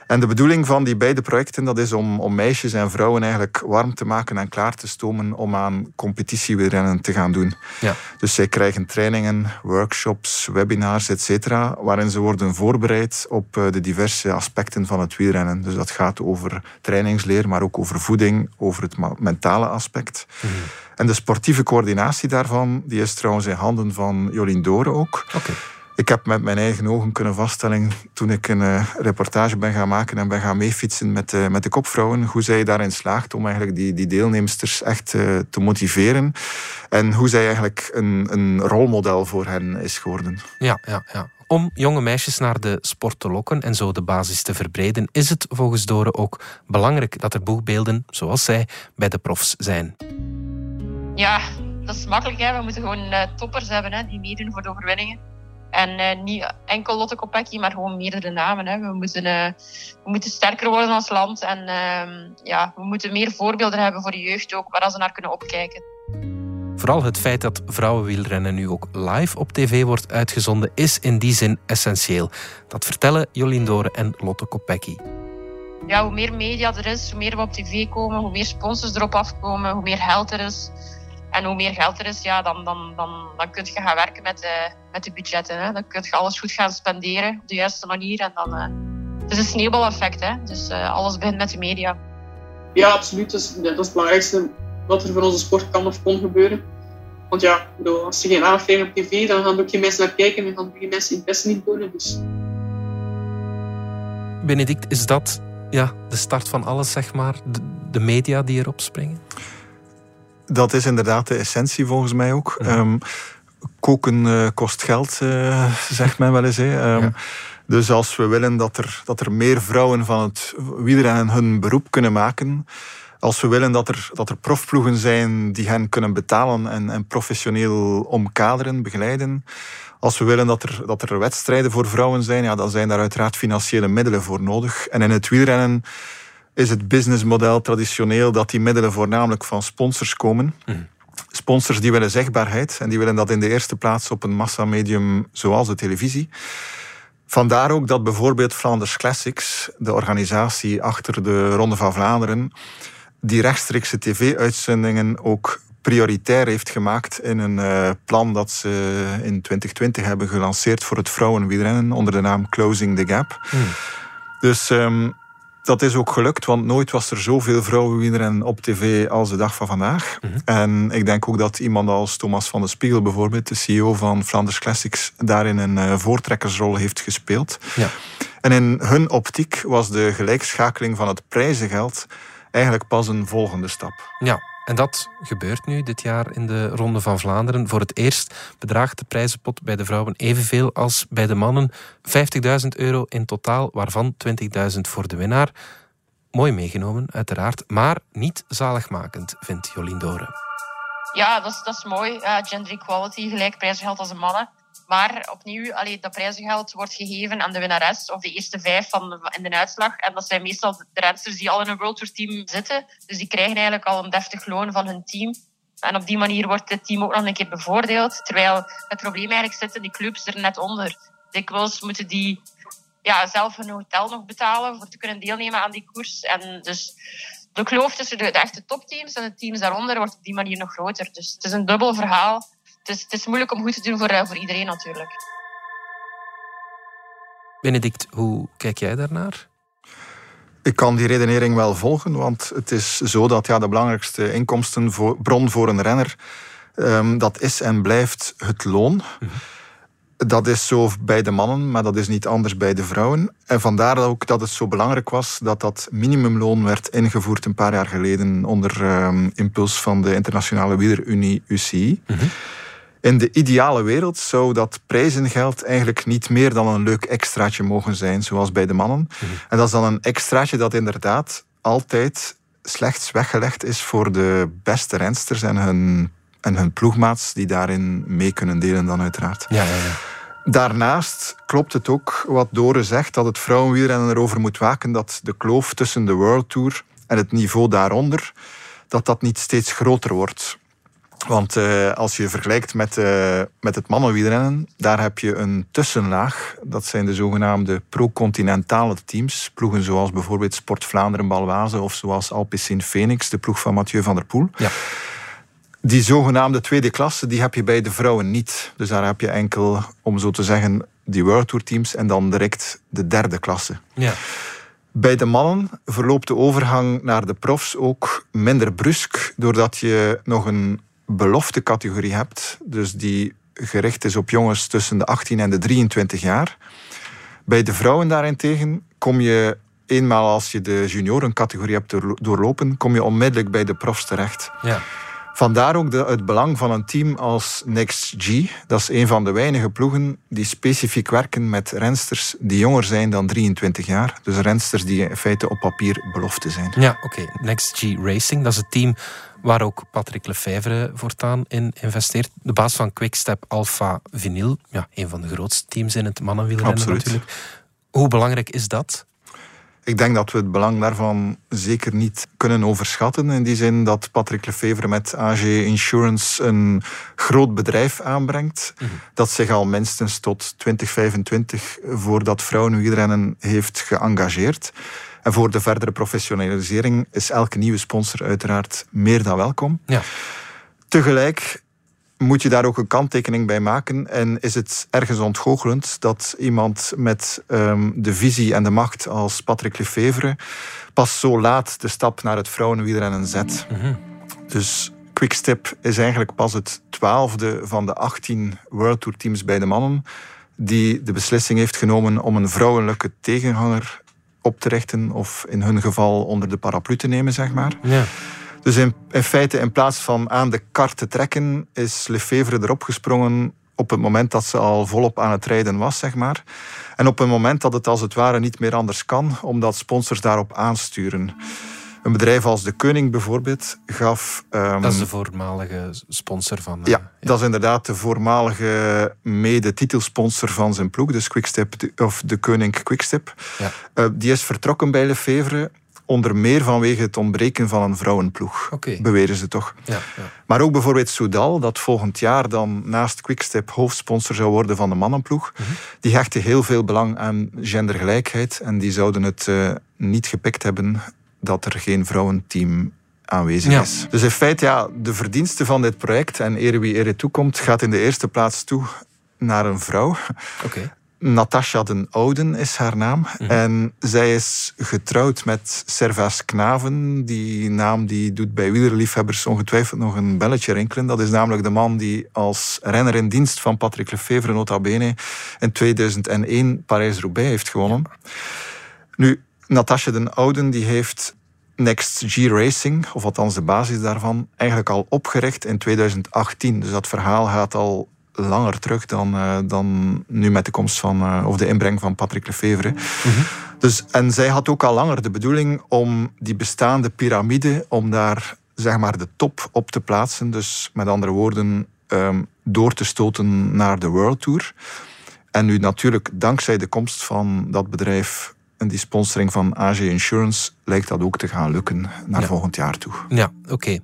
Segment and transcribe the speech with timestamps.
[0.08, 3.62] En de bedoeling van die beide projecten dat is om, om meisjes en vrouwen eigenlijk
[3.66, 7.54] warm te maken en klaar te stomen om aan competitiewielrennen te gaan doen.
[7.80, 7.94] Ja.
[8.18, 11.46] Dus zij krijgen trainingen, workshops, webinars, etc.
[11.80, 15.62] waarin ze worden voorbereid op eh, de diverse aspecten van het wielrennen.
[15.62, 20.26] Dus dat gaat over trainingsleer, maar ook over voeding, over het mentale aspect.
[20.40, 20.52] Mhm.
[20.96, 25.26] En de sportieve coördinatie daarvan die is trouwens in handen van Jolien Doren ook.
[25.34, 25.54] Okay.
[25.98, 29.88] Ik heb met mijn eigen ogen kunnen vaststellen toen ik een uh, reportage ben gaan
[29.88, 33.46] maken en ben gaan meefietsen met, uh, met de kopvrouwen, hoe zij daarin slaagt om
[33.46, 36.32] eigenlijk die, die deelnemsters echt uh, te motiveren.
[36.88, 40.38] En hoe zij eigenlijk een, een rolmodel voor hen is geworden.
[40.58, 41.30] Ja, ja, ja.
[41.46, 45.28] Om jonge meisjes naar de sport te lokken en zo de basis te verbreden, is
[45.28, 49.96] het volgens Doren ook belangrijk dat er boegbeelden, zoals zij, bij de profs zijn.
[51.14, 51.40] Ja,
[51.84, 52.40] dat is makkelijk.
[52.40, 52.56] Hè.
[52.56, 55.36] We moeten gewoon toppers hebben hè, die meedoen voor de overwinningen.
[55.70, 58.66] En uh, niet enkel Lotte Kopecky, maar gewoon meerdere namen.
[58.66, 58.78] Hè.
[58.78, 59.46] We, moeten, uh,
[60.04, 61.42] we moeten sterker worden als land.
[61.42, 65.12] En uh, ja, we moeten meer voorbeelden hebben voor de jeugd ook, waar ze naar
[65.12, 65.82] kunnen opkijken.
[66.76, 71.32] Vooral het feit dat vrouwenwielrennen nu ook live op tv wordt uitgezonden, is in die
[71.32, 72.30] zin essentieel.
[72.68, 74.96] Dat vertellen Jolien Doren en Lotte Kopecky.
[75.86, 78.94] Ja, hoe meer media er is, hoe meer we op tv komen, hoe meer sponsors
[78.94, 80.70] erop afkomen, hoe meer geld er is.
[81.30, 84.22] En hoe meer geld er is, ja, dan, dan, dan, dan kun je gaan werken
[84.22, 85.62] met de, met de budgetten.
[85.62, 85.72] Hè.
[85.72, 88.20] Dan kun je alles goed gaan spenderen op de juiste manier.
[88.20, 88.66] En dan, uh,
[89.22, 90.20] het is een sneeuwbaleffect.
[90.20, 90.34] Hè.
[90.44, 91.96] Dus uh, alles begint met de media.
[92.74, 93.30] Ja, absoluut.
[93.30, 94.50] Dat is, dat is het belangrijkste
[94.86, 96.62] wat er voor onze sport kan of kon gebeuren.
[97.28, 97.66] Want ja,
[98.04, 100.46] als je geen aandacht krijgt op tv, dan gaan er ook geen mensen naar kijken
[100.46, 101.90] en gaan geen mensen interesse niet tonen.
[101.92, 102.18] Dus.
[104.44, 105.40] Benedict, is dat
[105.70, 107.34] ja, de start van alles, zeg maar?
[107.44, 107.60] De,
[107.90, 109.18] de media die erop springen?
[110.48, 112.56] Dat is inderdaad de essentie volgens mij ook.
[112.58, 112.98] Ehm,
[113.80, 116.56] koken uh, kost geld, uh, zegt men wel eens.
[116.56, 116.94] Hè.
[116.94, 117.14] Um,
[117.68, 121.86] Dus als we willen dat er, dat er meer vrouwen van het wielrennen hun beroep
[121.90, 122.66] kunnen maken,
[123.18, 127.06] als we willen dat er, dat er profploegen zijn die hen kunnen betalen en, en
[127.06, 129.44] professioneel omkaderen, begeleiden,
[130.00, 132.98] als we willen dat er, dat er wedstrijden voor vrouwen zijn, ja, dan zijn daar
[132.98, 134.86] uiteraard financiële middelen voor nodig.
[134.86, 135.82] En in het wielrennen
[136.58, 140.54] is het businessmodel traditioneel dat die middelen voornamelijk van sponsors komen.
[140.66, 140.78] Mhm.
[141.30, 145.26] Sponsors die willen zichtbaarheid en die willen dat in de eerste plaats op een massamedium
[145.32, 146.28] zoals de televisie.
[147.26, 152.52] Vandaar ook dat bijvoorbeeld Flanders Classics, de organisatie achter de Ronde van Vlaanderen,
[153.20, 158.68] die rechtstreekse tv-uitzendingen ook prioritair heeft gemaakt in een uh, plan dat ze
[159.12, 163.48] in 2020 hebben gelanceerd voor het vrouwenwielrennen onder de naam Closing the Gap.
[163.50, 163.62] Mhm.
[164.40, 165.14] Dus um,
[165.68, 169.54] dat is ook gelukt, want nooit was er zoveel vrouwenwielrennen op tv als de dag
[169.54, 170.18] van vandaag.
[170.20, 170.38] Mhm.
[170.44, 174.24] En ik denk ook dat iemand als Thomas van de Spiegel bijvoorbeeld, de CEO van
[174.24, 177.58] Flanders Classics, daarin een uh, voortrekkersrol heeft gespeeld.
[177.74, 177.88] Ja.
[178.40, 182.06] En in hun optiek was de gelijkschakeling van het prijzengeld
[182.50, 183.92] eigenlijk pas een volgende stap.
[184.18, 187.68] Ja, en dat gebeurt nu dit jaar in de Ronde van Vlaanderen.
[187.68, 191.72] Voor het eerst bedraagt de prijzenpot bij de vrouwen evenveel als bij de mannen.
[191.72, 194.14] 50.000 euro in totaal, waarvan
[194.74, 195.50] 20.000 voor de winnaar.
[196.30, 200.34] Mooi meegenomen, uiteraard, maar niet zaligmakend, vindt Jolien Doren.
[201.12, 202.20] Ja, dat is, dat is mooi.
[202.42, 204.48] gender equality, gelijk prijzengeld als de mannen.
[204.88, 209.30] Maar opnieuw, allee, dat prijzengeld wordt gegeven aan de winnares of de eerste vijf van
[209.36, 209.96] in de uitslag.
[209.96, 212.86] En dat zijn meestal de rensters die al in een World Tour team zitten.
[213.06, 215.34] Dus die krijgen eigenlijk al een deftig loon van hun team.
[215.80, 218.24] En op die manier wordt het team ook nog een keer bevoordeeld.
[218.24, 218.54] Terwijl
[218.88, 220.96] het probleem eigenlijk zit in die clubs er net onder.
[221.30, 222.42] Dikwijls moeten die
[223.02, 226.20] ja, zelf hun hotel nog betalen voor te kunnen deelnemen aan die koers.
[226.20, 226.94] En dus
[227.52, 230.72] de kloof tussen de, echte topteams en de teams daaronder wordt op die manier nog
[230.72, 231.08] groter.
[231.12, 232.46] Dus het is een dubbel verhaal.
[232.88, 235.10] Het is, het is moeilijk om goed te doen voor, eh, voor iedereen natuurlijk.
[237.60, 239.48] Benedict, hoe kijk jij daarnaar?
[240.62, 245.50] Ik kan die redenering wel volgen, want het is zo dat ja, de belangrijkste inkomstenbron
[245.50, 246.16] voor een renner,
[246.76, 248.94] um, dat is en blijft het loon.
[249.20, 249.30] Mhm.
[250.16, 253.34] Dat is zo bij de mannen, maar dat is niet anders bij de vrouwen.
[253.46, 257.72] En vandaar ook dat het zo belangrijk was dat dat minimumloon werd ingevoerd een paar
[257.72, 262.02] jaar geleden onder um, impuls van de Internationale Wielerunie UCI.
[262.06, 262.18] Mm
[263.00, 267.94] in de ideale wereld zou dat prijzengeld eigenlijk niet meer dan een leuk extraatje mogen
[267.94, 269.08] zijn, zoals bij de mannen.
[269.08, 269.32] Mhm.
[269.48, 274.96] En dat is dan een extraatje dat inderdaad altijd slechts weggelegd is voor de beste
[274.96, 279.46] rensters en hun, en hun ploegmaats die daarin mee kunnen delen dan uiteraard.
[279.48, 279.96] Ja, ja, ja.
[280.44, 285.34] Daarnaast klopt het ook wat Dore zegt, dat het vrouwenwielrennen erover moet waken dat de
[285.36, 288.32] kloof tussen de World Tour en het niveau daaronder,
[288.88, 290.57] dat dat niet steeds groter wordt.
[291.26, 296.54] Want uh, als je vergelijkt met, uh, met het mannenwielrennen, daar heb je een tussenlaag.
[296.62, 299.50] Dat zijn de zogenaamde pro-continentale teams.
[299.54, 304.14] Ploegen zoals bijvoorbeeld Sport Vlaanderen Balwaze of zoals Alpecin Phoenix, de ploeg van Mathieu van
[304.14, 304.48] der Poel.
[304.56, 304.70] Ja.
[305.80, 308.72] Die zogenaamde tweede klasse, die heb je bij de vrouwen niet.
[308.76, 312.30] Dus daar heb je enkel, om zo te zeggen, die World Tour teams en dan
[312.30, 313.78] direct de derde klasse.
[313.94, 314.12] Ja.
[314.92, 320.46] Bij de mannen verloopt de overgang naar de profs ook minder brusk, doordat je nog
[320.46, 326.20] een beloftecategorie hebt, dus die gericht is op jongens tussen de 18 en de 23
[326.20, 326.56] jaar.
[327.44, 333.02] Bij de vrouwen daarentegen kom je eenmaal als je de juniorencategorie hebt doorlopen, kom je
[333.02, 334.50] onmiddellijk bij de profs terecht.
[334.62, 334.80] Ja.
[335.38, 338.50] Vandaar ook de, het belang van een team als Next G.
[338.66, 343.10] Dat is een van de weinige ploegen die specifiek werken met rensters die jonger zijn
[343.10, 344.18] dan 23 jaar.
[344.22, 346.72] Dus rensters die in feite op papier belofte zijn.
[346.78, 347.24] Ja, oké.
[347.40, 348.96] Next G Racing, dat is het team
[349.42, 352.30] waar ook Patrick Lefevre voortaan in investeert.
[352.42, 356.74] De baas van Quickstep Alpha Vinyl, ja, een van de grootste teams in het mannenwielrennen
[356.74, 357.04] Absoluut.
[357.04, 357.32] natuurlijk.
[357.90, 359.06] Hoe belangrijk is dat?
[359.88, 363.30] Ik denk dat we het belang daarvan zeker niet kunnen overschatten.
[363.30, 366.82] In die zin dat Patrick Lefevre met AG Insurance een
[367.16, 368.74] groot bedrijf aanbrengt.
[368.78, 368.90] Mhm.
[369.14, 374.72] Dat zich al minstens tot 2025 voor dat vrouwenwielrennen heeft geëngageerd.
[375.22, 379.80] En voor de verdere professionalisering is elke nieuwe sponsor uiteraard meer dan welkom.
[379.86, 380.02] Ja.
[380.88, 381.62] Tegelijk
[382.18, 384.10] moet je daar ook een kanttekening bij maken.
[384.10, 389.40] En is het ergens ontgoochelend dat iemand met um, de visie en de macht als
[389.40, 390.36] Patrick Lefevre
[390.94, 393.66] pas zo laat de stap naar het vrouwenwielrennen zet.
[393.70, 393.96] Mm
[394.48, 399.66] Dus Quickstep is eigenlijk pas het twaalfde van de 18 World Tour teams bij de
[399.66, 400.04] mannen
[400.56, 404.00] die de beslissing heeft genomen om een vrouwelijke tegenhanger
[404.42, 407.72] op te richten of in hun geval onder de paraplu te nemen, zeg maar.
[407.82, 408.04] Ja.
[408.68, 412.82] Dus in, in feite, in plaats van aan de kar te trekken, is Lefevre erop
[412.82, 416.44] gesprongen op het moment dat ze al volop aan het rijden was, zeg maar.
[416.96, 420.20] En op een moment dat het als het ware niet meer anders kan, omdat sponsors
[420.20, 421.34] daarop aansturen.
[422.02, 424.44] Een bedrijf als De Koning bijvoorbeeld gaf...
[424.50, 426.80] Um, dat is de voormalige sponsor van...
[426.84, 432.36] ja, uh, dat is inderdaad de voormalige mede-titelsponsor van zijn ploeg, dus Quickstep, of De
[432.36, 433.34] Koning Quickstep.
[433.58, 433.70] Ja.
[433.94, 435.70] Uh, die is vertrokken bij Lefevre
[436.08, 438.98] onder meer vanwege het ontbreken van een vrouwenploeg, okay.
[439.02, 439.74] beweren ze toch.
[439.84, 440.22] Ja, ja.
[440.46, 444.94] Maar ook bijvoorbeeld Soudal, dat volgend jaar dan naast Quickstep hoofdsponsor zou worden van de
[444.94, 445.74] mannenploeg, mm -hmm.
[446.00, 451.00] die hechten heel veel belang aan gendergelijkheid en die zouden het uh, niet gepikt hebben
[451.40, 452.92] dat er geen vrouwenteam
[453.24, 453.80] aanwezig Ja.
[453.80, 454.06] is.
[454.10, 457.82] Dus in feite, ja, de verdienste van dit project, en ere wie ere toekomt, gaat
[457.82, 458.84] in de eerste plaats toe
[459.38, 460.16] naar een vrouw.
[460.64, 460.96] Oké.
[461.18, 463.26] Natasha den Ouden is haar naam.
[463.38, 463.50] Mhm.
[463.50, 467.24] En zij is getrouwd met Servaas Knaven.
[467.24, 471.06] Die naam die doet bij wielerliefhebbers ongetwijfeld nog een belletje rinkelen.
[471.06, 475.14] Dat is namelijk de man die als renner in dienst van Patrick Lefevre nota bene
[475.58, 478.02] in 2001 Parijs-Roubaix heeft gewonnen.
[479.16, 481.36] Nu, Natasha den Ouden die heeft
[481.76, 486.80] Next G Racing, of althans de basis daarvan, eigenlijk al opgericht in 2018.
[486.80, 491.22] Dus dat verhaal gaat al langer terug dan, uh, dan nu met de komst van,
[491.22, 492.90] uh, of de inbreng van Patrick Lefevre.
[492.90, 493.44] Mm -hmm.
[493.78, 498.56] dus, en zij had ook al langer de bedoeling om die bestaande piramide, om daar
[498.74, 500.50] zeg maar de top op te plaatsen.
[500.50, 504.74] Dus met andere woorden, um, door te stoten naar de World Tour.
[505.50, 510.70] En nu natuurlijk, dankzij de komst van dat bedrijf en die sponsoring van AG Insurance,
[510.84, 513.12] lijkt dat ook te gaan lukken naar volgend jaar toe.
[513.28, 513.98] Ja, oké.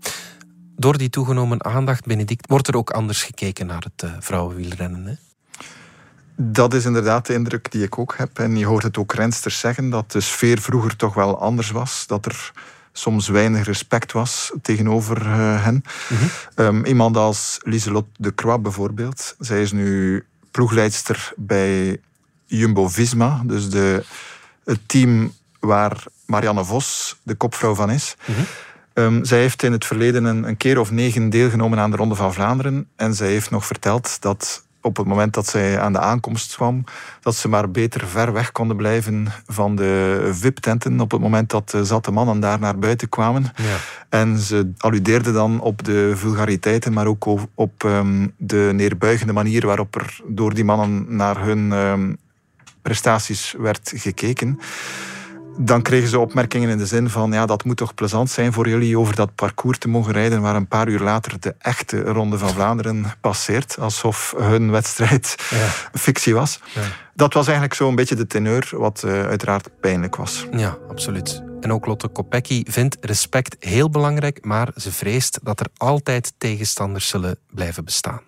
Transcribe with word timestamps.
Door 0.76 0.98
die 0.98 1.10
toegenomen 1.10 1.64
aandacht, 1.64 2.06
Benedict, 2.06 2.46
wordt 2.46 2.68
er 2.68 2.76
ook 2.76 2.90
anders 2.90 3.22
gekeken 3.22 3.66
naar 3.66 3.86
het 3.92 4.02
uh, 4.04 4.16
vrouwenwielrennen. 4.20 5.06
Hè? 5.06 5.14
Dat 6.36 6.74
is 6.74 6.84
inderdaad 6.84 7.26
de 7.26 7.34
indruk 7.34 7.70
die 7.70 7.82
ik 7.82 7.98
ook 7.98 8.14
heb. 8.16 8.38
En 8.38 8.56
je 8.56 8.66
hoort 8.66 8.82
het 8.82 8.98
ook 8.98 9.12
rensters 9.12 9.58
zeggen, 9.58 9.90
dat 9.90 10.12
de 10.12 10.20
sfeer 10.20 10.60
vroeger 10.60 10.96
toch 10.96 11.14
wel 11.14 11.38
anders 11.40 11.70
was. 11.70 12.06
Dat 12.06 12.26
er 12.26 12.52
soms 12.92 13.28
weinig 13.28 13.66
respect 13.66 14.12
was 14.12 14.52
tegenover 14.62 15.26
uh, 15.26 15.64
hen. 15.64 15.84
Mm 16.56 16.84
iemand 16.84 17.16
als 17.16 17.58
Lieselot 17.62 18.06
de 18.16 18.34
Croix 18.34 18.62
bijvoorbeeld. 18.62 19.34
Zij 19.38 19.62
is 19.62 19.72
nu 19.72 20.24
ploegleidster 20.50 21.32
bij 21.36 22.00
Jumbo-Visma. 22.46 23.42
Dus 23.44 23.70
de, 23.70 24.04
het 24.64 24.80
team 24.86 25.32
waar 25.60 26.04
Marianne 26.26 26.64
Vos 26.64 27.16
de 27.22 27.34
kopvrouw 27.34 27.74
van 27.74 27.90
is. 27.90 28.16
Mm 28.24 28.34
zij 29.22 29.40
heeft 29.40 29.62
in 29.62 29.72
het 29.72 29.84
verleden 29.84 30.24
een, 30.24 30.48
een, 30.48 30.56
keer 30.56 30.78
of 30.78 30.90
negen 30.90 31.30
deelgenomen 31.30 31.78
aan 31.78 31.90
de 31.90 31.96
Ronde 31.96 32.14
van 32.14 32.34
Vlaanderen. 32.34 32.88
En 32.96 33.14
zij 33.14 33.28
heeft 33.28 33.50
nog 33.50 33.66
verteld 33.66 34.20
dat 34.20 34.64
op 34.84 34.96
het 34.96 35.06
moment 35.06 35.34
dat 35.34 35.46
zij 35.46 35.80
aan 35.80 35.92
de 35.92 35.98
aankomst 35.98 36.54
kwam, 36.54 36.84
dat 37.20 37.34
ze 37.34 37.48
maar 37.48 37.70
beter 37.70 38.06
ver 38.06 38.32
weg 38.32 38.52
konden 38.52 38.76
blijven 38.76 39.26
van 39.46 39.76
de 39.76 40.30
VIP-tenten 40.32 41.00
op 41.00 41.10
het 41.10 41.20
moment 41.20 41.50
dat 41.50 41.70
de 41.70 41.84
zatte 41.84 42.10
mannen 42.10 42.40
daar 42.40 42.58
naar 42.58 42.78
buiten 42.78 43.08
kwamen. 43.08 43.42
Ja. 43.56 43.76
En 44.08 44.38
ze 44.38 44.72
alludeerde 44.78 45.32
dan 45.32 45.60
op 45.60 45.84
de 45.84 46.12
vulgariteiten, 46.16 46.92
maar 46.92 47.06
ook 47.06 47.26
op 47.54 47.82
um, 47.82 48.34
de 48.36 48.70
neerbuigende 48.74 49.32
manier 49.32 49.66
waarop 49.66 49.94
er 49.94 50.20
door 50.26 50.54
die 50.54 50.64
mannen 50.64 51.16
naar 51.16 51.44
hun 51.44 51.72
um, 51.72 52.16
prestaties 52.82 53.54
werd 53.58 53.92
gekeken 53.94 54.58
dan 55.56 55.82
kregen 55.82 56.08
ze 56.08 56.18
opmerkingen 56.18 56.70
in 56.70 56.78
de 56.78 56.86
zin 56.86 57.10
van 57.10 57.32
ja, 57.32 57.46
dat 57.46 57.64
moet 57.64 57.76
toch 57.76 57.94
plezant 57.94 58.30
zijn 58.30 58.52
voor 58.52 58.68
jullie 58.68 58.98
over 58.98 59.14
dat 59.14 59.34
parcours 59.34 59.78
te 59.78 59.88
mogen 59.88 60.12
rijden 60.12 60.40
waar 60.40 60.56
een 60.56 60.68
paar 60.68 60.88
uur 60.88 61.00
later 61.00 61.40
de 61.40 61.54
echte 61.58 62.02
Ronde 62.02 62.38
van 62.38 62.48
Vlaanderen 62.48 63.04
passeert. 63.20 63.78
Alsof 63.78 64.34
hun 64.36 64.70
wedstrijd 64.70 65.36
ja. 65.50 65.66
fictie 66.06 66.34
was. 66.34 66.60
Ja. 66.74 66.82
Dat 67.14 67.34
was 67.34 67.44
eigenlijk 67.44 67.74
zo'n 67.74 67.94
beetje 67.94 68.14
de 68.14 68.26
teneur, 68.26 68.68
wat 68.70 69.02
uh, 69.04 69.26
uiteraard 69.26 69.80
pijnlijk 69.80 70.16
was. 70.16 70.46
Ja, 70.52 70.78
absoluut. 70.88 71.42
En 71.60 71.72
ook 71.72 71.86
Lotte 71.86 72.08
Kopecky 72.08 72.62
vindt 72.66 72.96
respect 73.00 73.56
heel 73.58 73.90
belangrijk, 73.90 74.44
maar 74.44 74.68
ze 74.76 74.92
vreest 74.92 75.38
dat 75.42 75.60
er 75.60 75.66
altijd 75.76 76.32
tegenstanders 76.38 77.08
zullen 77.08 77.38
blijven 77.50 77.84
bestaan. 77.84 78.20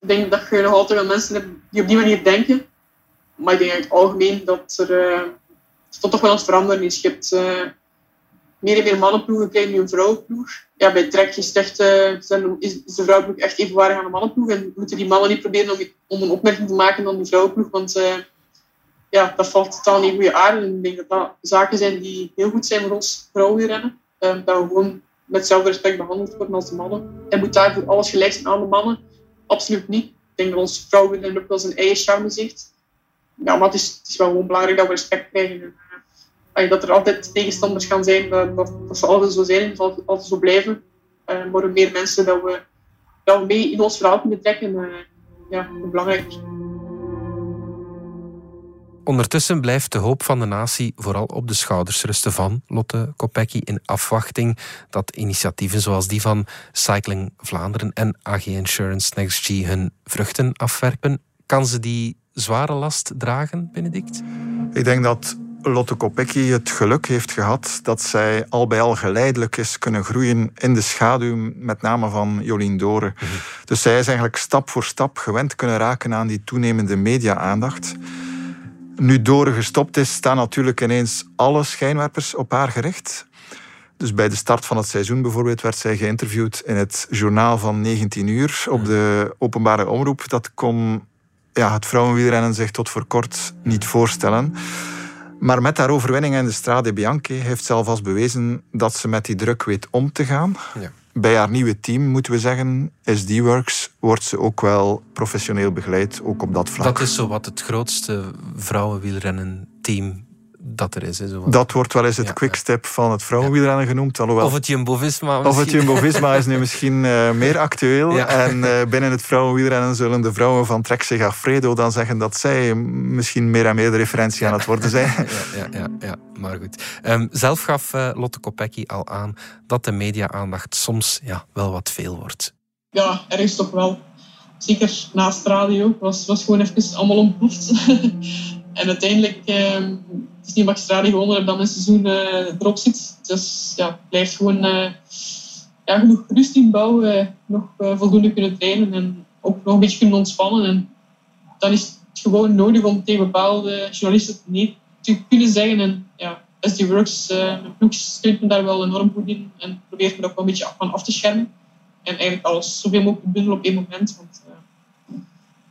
Ik 0.00 0.08
denk 0.08 0.30
dat 0.30 0.46
je 0.50 0.60
nog 0.60 0.72
altijd 0.72 0.98
wel 0.98 1.08
mensen 1.08 1.34
hebt 1.34 1.46
die 1.70 1.82
op 1.82 1.88
die 1.88 1.96
manier 1.96 2.24
denken. 2.24 2.62
Maar 3.34 3.52
ik 3.52 3.58
denk 3.58 3.72
in 3.72 3.80
het 3.80 3.90
algemeen 3.90 4.42
dat 4.44 4.84
er... 4.88 5.12
Uh 5.12 5.20
is 6.02 6.10
toch 6.10 6.20
wel 6.20 6.30
aan 6.30 6.36
het 6.36 6.44
veranderen. 6.44 6.82
Je 6.82 6.98
hebt 7.02 7.32
uh, 7.32 7.62
meer 8.58 8.78
en 8.78 8.84
meer 8.84 8.98
mannenploegen 8.98 9.50
krijgen 9.50 9.72
nu 9.72 9.78
een 9.78 9.88
vrouwenploeg. 9.88 10.50
Ja, 10.76 10.92
bij 10.92 11.08
Trek 11.08 11.36
is, 11.36 11.52
echt, 11.52 11.80
uh, 11.80 12.12
is 12.58 12.84
de 12.84 13.02
vrouwenploeg 13.02 13.36
echt 13.36 13.58
evenwaardig 13.58 13.96
aan 13.96 14.04
de 14.04 14.10
mannenploeg. 14.10 14.50
En 14.50 14.72
moeten 14.76 14.96
die 14.96 15.06
mannen 15.06 15.30
niet 15.30 15.40
proberen 15.40 15.90
om, 16.06 16.22
een 16.22 16.30
opmerking 16.30 16.68
te 16.68 16.74
maken 16.74 17.04
dan 17.04 17.16
die 17.16 17.26
vrouwenploeg. 17.26 17.70
Want 17.70 17.96
uh, 17.96 18.14
ja, 19.10 19.34
dat 19.36 19.48
valt 19.48 19.70
totaal 19.70 20.00
niet 20.00 20.12
goede 20.12 20.34
aarde. 20.34 20.66
En 20.66 20.76
ik 20.76 20.82
denk 20.82 20.96
dat 20.96 21.08
dat 21.08 21.36
zaken 21.40 21.78
zijn 21.78 22.00
die 22.00 22.32
heel 22.36 22.50
goed 22.50 22.66
zijn 22.66 22.82
voor 22.82 22.90
ons 22.90 23.28
vrouwenrennen. 23.32 23.98
Uh, 24.20 24.34
dat 24.44 24.62
we 24.62 24.66
gewoon 24.66 25.02
met 25.24 25.40
hetzelfde 25.40 25.68
respect 25.68 25.96
behandeld 25.96 26.36
worden 26.36 26.54
als 26.54 26.68
de 26.68 26.74
mannen. 26.74 27.26
En 27.28 27.38
moet 27.38 27.52
daarvoor 27.52 27.86
alles 27.86 28.10
gelijk 28.10 28.32
zijn 28.32 28.46
aan 28.46 28.60
de 28.60 28.66
mannen? 28.66 28.98
Absoluut 29.46 29.88
niet. 29.88 30.04
Ik 30.04 30.12
denk 30.34 30.50
dat 30.50 30.58
ons 30.58 30.86
vrouwenrennen 30.88 31.42
ook 31.42 31.48
wel 31.48 31.58
zijn 31.58 31.76
eigen 31.76 31.96
charme 31.96 32.30
zegt. 32.30 32.72
Ja, 33.44 33.56
maar 33.56 33.66
het 33.66 33.74
is, 33.74 33.96
het 33.98 34.08
is 34.08 34.16
wel 34.16 34.28
gewoon 34.28 34.46
belangrijk 34.46 34.76
dat 34.76 34.86
we 34.86 34.92
respect 34.92 35.30
krijgen 35.30 35.74
dat 36.54 36.82
er 36.82 36.92
altijd 36.92 37.34
tegenstanders 37.34 37.86
gaan 37.86 38.04
zijn, 38.04 38.30
dat, 38.30 38.56
dat, 38.56 38.72
dat 38.88 38.98
zal 38.98 39.08
altijd 39.08 39.32
zo 39.32 39.42
zijn 39.42 39.70
en 39.70 39.76
zal 39.76 40.02
altijd 40.06 40.28
zo 40.28 40.38
blijven. 40.38 40.82
Uh, 41.26 41.52
maar 41.52 41.62
hoe 41.62 41.70
meer 41.70 41.92
mensen 41.92 42.24
dat 42.24 42.42
we, 42.42 42.60
dat 43.24 43.40
we 43.40 43.46
mee 43.46 43.72
in 43.72 43.80
ons 43.80 43.96
verhaal 43.96 44.20
kunnen 44.20 44.40
trekken, 44.40 44.74
uh, 44.74 44.86
ja, 45.50 45.68
hoe 45.68 45.90
belangrijker. 45.90 46.38
Ondertussen 49.04 49.60
blijft 49.60 49.92
de 49.92 49.98
hoop 49.98 50.22
van 50.22 50.38
de 50.38 50.44
natie 50.44 50.92
vooral 50.96 51.24
op 51.24 51.48
de 51.48 51.54
schouders 51.54 52.04
rusten 52.04 52.32
van 52.32 52.62
Lotte 52.66 53.12
Kopecky 53.16 53.58
in 53.64 53.80
afwachting 53.84 54.58
dat 54.90 55.16
initiatieven 55.16 55.80
zoals 55.80 56.08
die 56.08 56.20
van 56.20 56.46
Cycling 56.72 57.32
Vlaanderen 57.36 57.92
en 57.92 58.16
AG 58.22 58.46
Insurance 58.46 59.12
Next 59.16 59.46
G 59.46 59.48
hun 59.48 59.92
vruchten 60.04 60.52
afwerpen. 60.52 61.20
Kan 61.46 61.66
ze 61.66 61.80
die 61.80 62.16
zware 62.32 62.72
last 62.72 63.12
dragen, 63.18 63.70
Benedict? 63.72 64.22
Ik 64.72 64.84
denk 64.84 65.02
dat 65.02 65.36
Lotte 65.66 65.94
Kopecky 65.94 66.46
het 66.46 66.70
geluk 66.70 67.06
heeft 67.06 67.32
gehad 67.32 67.80
dat 67.82 68.02
zij 68.02 68.46
al 68.48 68.66
bij 68.66 68.80
al 68.80 68.94
geleidelijk 68.94 69.56
is 69.56 69.78
kunnen 69.78 70.04
groeien 70.04 70.50
in 70.54 70.74
de 70.74 70.80
schaduw, 70.80 71.52
met 71.56 71.82
name 71.82 72.08
van 72.08 72.40
Jolien 72.42 72.76
Doren. 72.76 73.14
Mhm. 73.14 73.26
Dus 73.64 73.82
zij 73.82 73.98
is 73.98 74.06
eigenlijk 74.06 74.36
stap 74.36 74.70
voor 74.70 74.84
stap 74.84 75.18
gewend 75.18 75.54
kunnen 75.54 75.76
raken 75.76 76.14
aan 76.14 76.26
die 76.26 76.44
toenemende 76.44 76.96
media-aandacht. 76.96 77.94
Nu 78.96 79.22
Doren 79.22 79.54
gestopt 79.54 79.96
is, 79.96 80.12
staan 80.12 80.36
natuurlijk 80.36 80.80
ineens 80.80 81.24
alle 81.36 81.62
schijnwerpers 81.62 82.34
op 82.34 82.52
haar 82.52 82.68
gericht. 82.68 83.26
Dus 83.96 84.14
bij 84.14 84.28
de 84.28 84.36
start 84.36 84.66
van 84.66 84.76
het 84.76 84.88
seizoen 84.88 85.22
bijvoorbeeld 85.22 85.60
werd 85.60 85.76
zij 85.76 85.96
geïnterviewd 85.96 86.62
in 86.66 86.76
het 86.76 87.06
journaal 87.10 87.58
van 87.58 87.80
19 87.80 88.26
uur 88.26 88.64
op 88.68 88.80
mhm. 88.80 88.88
de 88.88 89.34
openbare 89.38 89.88
omroep. 89.88 90.28
Dat 90.28 90.54
kon 90.54 91.02
ja, 91.52 91.72
het 91.72 91.86
vrouwenwielrennen 91.86 92.54
zich 92.54 92.70
tot 92.70 92.88
voor 92.88 93.04
kort 93.04 93.54
niet 93.62 93.84
voorstellen. 93.84 94.54
Maar 95.44 95.62
met 95.62 95.78
haar 95.78 95.90
overwinning 95.90 96.34
in 96.34 96.44
de 96.44 96.52
Strade 96.52 96.92
Bianchi 96.92 97.34
heeft 97.34 97.64
ze 97.64 97.72
alvast 97.72 98.02
bewezen 98.02 98.62
dat 98.72 98.94
ze 98.94 99.08
met 99.08 99.24
die 99.24 99.34
druk 99.34 99.64
weet 99.64 99.86
om 99.90 100.12
te 100.12 100.24
gaan. 100.24 100.56
Ja. 100.80 100.90
Bij 101.12 101.36
haar 101.36 101.50
nieuwe 101.50 101.80
team, 101.80 102.02
moeten 102.02 102.32
we 102.32 102.38
zeggen, 102.38 102.90
SD-Works, 103.04 103.90
wordt 103.98 104.22
ze 104.22 104.38
ook 104.38 104.60
wel 104.60 105.02
professioneel 105.12 105.72
begeleid, 105.72 106.20
ook 106.22 106.42
op 106.42 106.54
dat 106.54 106.70
vlak. 106.70 106.86
Dat 106.86 107.00
is 107.00 107.14
zo 107.14 107.28
wat 107.28 107.44
het 107.44 107.62
grootste 107.62 108.24
vrouwenwielrennen 108.56 109.68
team 109.82 110.24
dat 110.66 110.94
er 110.94 111.02
is. 111.02 111.18
Hè, 111.18 111.50
dat 111.50 111.72
wordt 111.72 111.92
wel 111.92 112.04
eens 112.04 112.16
het 112.16 112.32
quickstep 112.32 112.86
van 112.86 113.10
het 113.10 113.22
vrouwenwielrennen 113.22 113.86
genoemd. 113.86 114.20
Alhoewel, 114.20 114.46
of 114.46 114.52
het 114.52 114.66
Jumbo-Visma 114.66 115.40
Of 115.40 115.56
het 115.58 115.70
Jumbo-Visma 115.70 116.34
is 116.34 116.46
nu 116.46 116.58
misschien 116.58 117.04
uh, 117.04 117.30
meer 117.42 117.58
actueel. 117.58 118.18
En 118.18 118.56
uh, 118.56 118.82
binnen 118.88 119.10
het 119.10 119.22
vrouwenwielrennen 119.22 119.94
zullen 119.94 120.20
de 120.20 120.32
vrouwen 120.32 120.66
van 120.66 120.82
Trek 120.82 121.02
Segafredo 121.02 121.74
dan 121.74 121.92
zeggen 121.92 122.18
dat 122.18 122.36
zij 122.36 122.74
misschien 122.74 123.50
meer 123.50 123.66
en 123.66 123.74
meer 123.74 123.90
de 123.90 123.96
referentie 123.96 124.46
aan 124.46 124.52
het 124.52 124.64
worden 124.64 124.90
zijn. 124.90 125.12
Ja, 125.54 125.66
ja, 125.70 125.88
ja, 125.98 126.16
maar 126.38 126.58
goed. 126.58 126.82
Um, 127.02 127.28
zelf 127.30 127.62
gaf 127.62 127.92
uh, 127.94 128.10
Lotte 128.14 128.38
Kopecky 128.38 128.84
al 128.86 129.08
aan 129.08 129.34
dat 129.66 129.84
de 129.84 129.92
media-aandacht 129.92 130.74
soms 130.74 131.20
ja, 131.22 131.44
wel 131.52 131.72
wat 131.72 131.90
veel 131.90 132.16
wordt. 132.16 132.54
Ja, 132.90 133.20
er 133.28 133.40
is 133.40 133.56
toch 133.56 133.70
wel. 133.70 133.98
Zeker 134.58 135.08
naast 135.12 135.46
radio 135.46 135.96
was, 136.00 136.26
was 136.26 136.44
gewoon 136.44 136.60
even 136.60 136.96
allemaal 136.96 137.16
ontploft. 137.16 137.72
en 138.74 138.86
uiteindelijk 138.86 139.40
ehm, 139.44 139.94
het 140.40 140.46
is 140.46 140.52
niet 140.54 140.78
Strade 140.78 141.10
gewonnen 141.10 141.36
heb 141.36 141.46
dat 141.46 141.56
mijn 141.56 141.68
seizoen 141.68 142.06
uh, 142.06 142.52
erop 142.58 142.78
zit. 142.78 143.18
Dus 143.22 143.72
ja, 143.76 143.98
blijft 144.08 144.36
gewoon 144.36 144.64
uh, 144.64 144.90
ja, 145.84 145.98
genoeg 145.98 146.24
rust 146.28 146.56
in 146.56 146.70
bouwen, 146.70 147.36
nog 147.46 147.62
uh, 147.78 147.98
voldoende 147.98 148.32
kunnen 148.32 148.58
trainen 148.58 148.92
en 148.92 149.26
ook 149.40 149.64
nog 149.64 149.74
een 149.74 149.80
beetje 149.80 149.98
kunnen 149.98 150.16
ontspannen. 150.16 150.64
En 150.64 150.88
dan 151.58 151.72
is 151.72 151.80
het 151.80 152.20
gewoon 152.20 152.54
nodig 152.54 152.82
om 152.82 153.04
tegen 153.04 153.24
bepaalde 153.24 153.88
journalisten 153.90 154.36
nee 154.44 154.76
te 155.00 155.18
kunnen 155.28 155.48
zeggen. 155.48 155.80
En 155.80 156.06
ja, 156.16 156.42
SD 156.60 156.86
Works, 156.86 157.28
mijn 157.28 157.76
ploeg 157.78 157.94
steunt 157.94 158.40
me 158.40 158.46
daar 158.46 158.64
wel 158.64 158.84
enorm 158.84 159.12
goed 159.14 159.28
in 159.28 159.52
en 159.58 159.82
probeert 159.88 160.18
me 160.18 160.26
ook 160.26 160.34
wel 160.34 160.44
een 160.44 160.50
beetje 160.50 160.68
van 160.78 160.92
af 160.92 161.02
te 161.02 161.12
schermen. 161.12 161.52
En 162.02 162.14
eigenlijk 162.16 162.46
alles 162.46 162.80
zoveel 162.80 163.02
mogelijk 163.02 163.32
bundelen 163.32 163.58
op 163.58 163.64
één 163.64 163.74
moment. 163.74 164.16
Want 164.16 164.42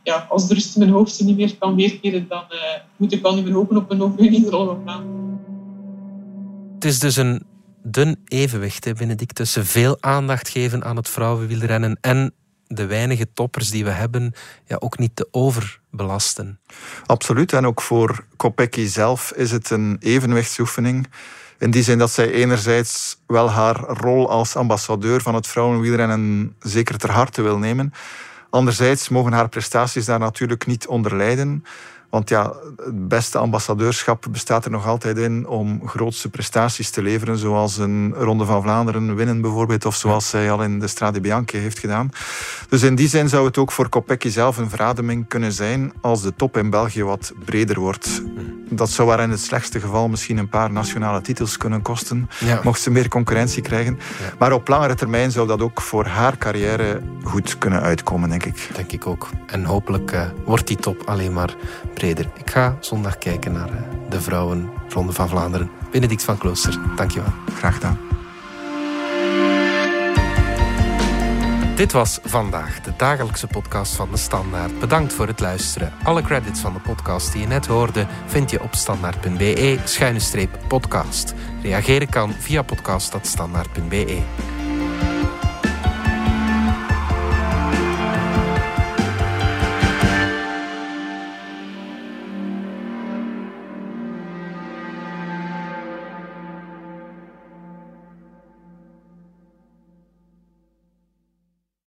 ja, 0.04 0.26
als 0.28 0.48
de 0.48 0.54
rust 0.54 0.74
in 0.74 0.80
mijn 0.80 0.92
hoofd 0.92 1.20
niet 1.20 1.36
meer 1.36 1.56
kan 1.58 1.74
weerkeren, 1.74 2.28
dan 2.28 2.44
uh, 2.50 2.58
moet 2.96 3.12
ik 3.12 3.22
wel 3.22 3.34
niet 3.34 3.44
meer 3.44 3.54
hopen 3.54 3.76
op 3.76 3.90
een 3.90 4.02
overwinning 4.02 4.46
van 4.50 4.80
Vlaanderen. 4.82 5.40
Het 6.74 6.84
is 6.84 6.98
dus 6.98 7.16
een 7.16 7.42
dun 7.82 8.20
evenwicht, 8.24 8.84
hè, 8.84 8.92
Benedict, 8.92 9.34
tussen 9.34 9.66
veel 9.66 9.96
aandacht 10.00 10.48
geven 10.48 10.84
aan 10.84 10.96
het 10.96 11.08
vrouwenwielrennen 11.08 11.98
en 12.00 12.32
de 12.66 12.86
weinige 12.86 13.32
toppers 13.34 13.70
die 13.70 13.84
we 13.84 13.90
hebben 13.90 14.32
ja, 14.66 14.76
ook 14.78 14.98
niet 14.98 15.16
te 15.16 15.28
overbelasten. 15.30 16.60
Absoluut. 17.06 17.52
En 17.52 17.66
ook 17.66 17.80
voor 17.80 18.24
Kopecky 18.36 18.86
zelf 18.86 19.32
is 19.32 19.50
het 19.50 19.70
een 19.70 19.96
evenwichtsoefening. 20.00 21.08
In 21.58 21.70
die 21.70 21.82
zin 21.82 21.98
dat 21.98 22.10
zij 22.10 22.30
enerzijds 22.30 23.18
wel 23.26 23.50
haar 23.50 23.76
rol 23.76 24.30
als 24.30 24.56
ambassadeur 24.56 25.20
van 25.20 25.34
het 25.34 25.46
vrouwenwielrennen 25.46 26.54
zeker 26.60 26.98
ter 26.98 27.10
harte 27.10 27.42
wil 27.42 27.58
nemen. 27.58 27.92
Anderzijds 28.54 29.08
mogen 29.08 29.32
haar 29.32 29.48
prestaties 29.48 30.04
daar 30.04 30.18
natuurlijk 30.18 30.66
niet 30.66 30.86
onder 30.86 31.16
lijden. 31.16 31.64
Want 32.14 32.28
ja, 32.28 32.52
het 32.76 33.08
beste 33.08 33.38
ambassadeurschap 33.38 34.26
bestaat 34.30 34.64
er 34.64 34.70
nog 34.70 34.86
altijd 34.86 35.18
in 35.18 35.46
om 35.46 35.88
grootste 35.88 36.28
prestaties 36.28 36.90
te 36.90 37.02
leveren, 37.02 37.38
zoals 37.38 37.78
een 37.78 38.14
Ronde 38.16 38.44
van 38.44 38.62
Vlaanderen 38.62 39.14
winnen 39.14 39.40
bijvoorbeeld, 39.40 39.84
of 39.84 39.94
zoals 39.94 40.28
zij 40.28 40.50
al 40.50 40.62
in 40.62 40.78
de 40.78 40.88
Strade 40.88 41.20
Bianche 41.20 41.56
heeft 41.56 41.78
gedaan. 41.78 42.10
Dus 42.68 42.82
in 42.82 42.94
die 42.94 43.08
zin 43.08 43.28
zou 43.28 43.46
het 43.46 43.58
ook 43.58 43.72
voor 43.72 43.88
Kopecky 43.88 44.28
zelf 44.28 44.56
een 44.56 44.70
verademing 44.70 45.28
kunnen 45.28 45.52
zijn 45.52 45.92
als 46.00 46.22
de 46.22 46.34
top 46.36 46.56
in 46.56 46.70
België 46.70 47.04
wat 47.04 47.32
breder 47.44 47.80
wordt. 47.80 48.22
Dat 48.70 48.90
zou 48.90 49.08
waar 49.08 49.20
in 49.20 49.30
het 49.30 49.40
slechtste 49.40 49.80
geval 49.80 50.08
misschien 50.08 50.38
een 50.38 50.48
paar 50.48 50.72
nationale 50.72 51.20
titels 51.20 51.56
kunnen 51.56 51.82
kosten, 51.82 52.28
mocht 52.62 52.80
ze 52.80 52.90
meer 52.90 53.08
concurrentie 53.08 53.62
krijgen. 53.62 53.98
Maar 54.38 54.52
op 54.52 54.68
langere 54.68 54.94
termijn 54.94 55.30
zou 55.30 55.46
dat 55.46 55.60
ook 55.60 55.80
voor 55.80 56.06
haar 56.06 56.38
carrière 56.38 57.00
goed 57.22 57.58
kunnen 57.58 57.80
uitkomen, 57.80 58.28
denk 58.28 58.44
ik. 58.44 58.70
Denk 58.74 58.92
ik 58.92 59.06
ook. 59.06 59.28
En 59.46 59.64
hopelijk 59.64 60.12
uh, 60.12 60.22
wordt 60.44 60.66
die 60.66 60.76
top 60.76 61.02
alleen 61.04 61.32
maar 61.32 61.54
breder. 61.94 62.03
Ik 62.08 62.50
ga 62.50 62.76
zondag 62.80 63.18
kijken 63.18 63.52
naar 63.52 63.68
uh, 63.68 63.76
de 64.08 64.20
vrouwenronde 64.20 65.12
van 65.12 65.28
Vlaanderen. 65.28 65.70
Benedict 65.90 66.24
van 66.24 66.38
Klooster, 66.38 66.78
dankjewel. 66.96 67.32
Graag 67.56 67.74
gedaan. 67.74 67.98
Dit 71.76 71.92
was 71.92 72.18
vandaag 72.24 72.80
de 72.80 72.92
dagelijkse 72.96 73.46
podcast 73.46 73.94
van 73.94 74.10
de 74.10 74.16
Standaard. 74.16 74.78
Bedankt 74.78 75.12
voor 75.12 75.26
het 75.26 75.40
luisteren. 75.40 75.92
Alle 76.02 76.22
credits 76.22 76.60
van 76.60 76.72
de 76.72 76.80
podcast 76.80 77.32
die 77.32 77.40
je 77.40 77.46
net 77.46 77.66
hoorde 77.66 78.06
vind 78.26 78.50
je 78.50 78.62
op 78.62 78.74
standaard.be-podcast. 78.74 81.34
Reageren 81.62 82.08
kan 82.08 82.32
via 82.32 82.62
podcast.standaard.be. 82.62 84.22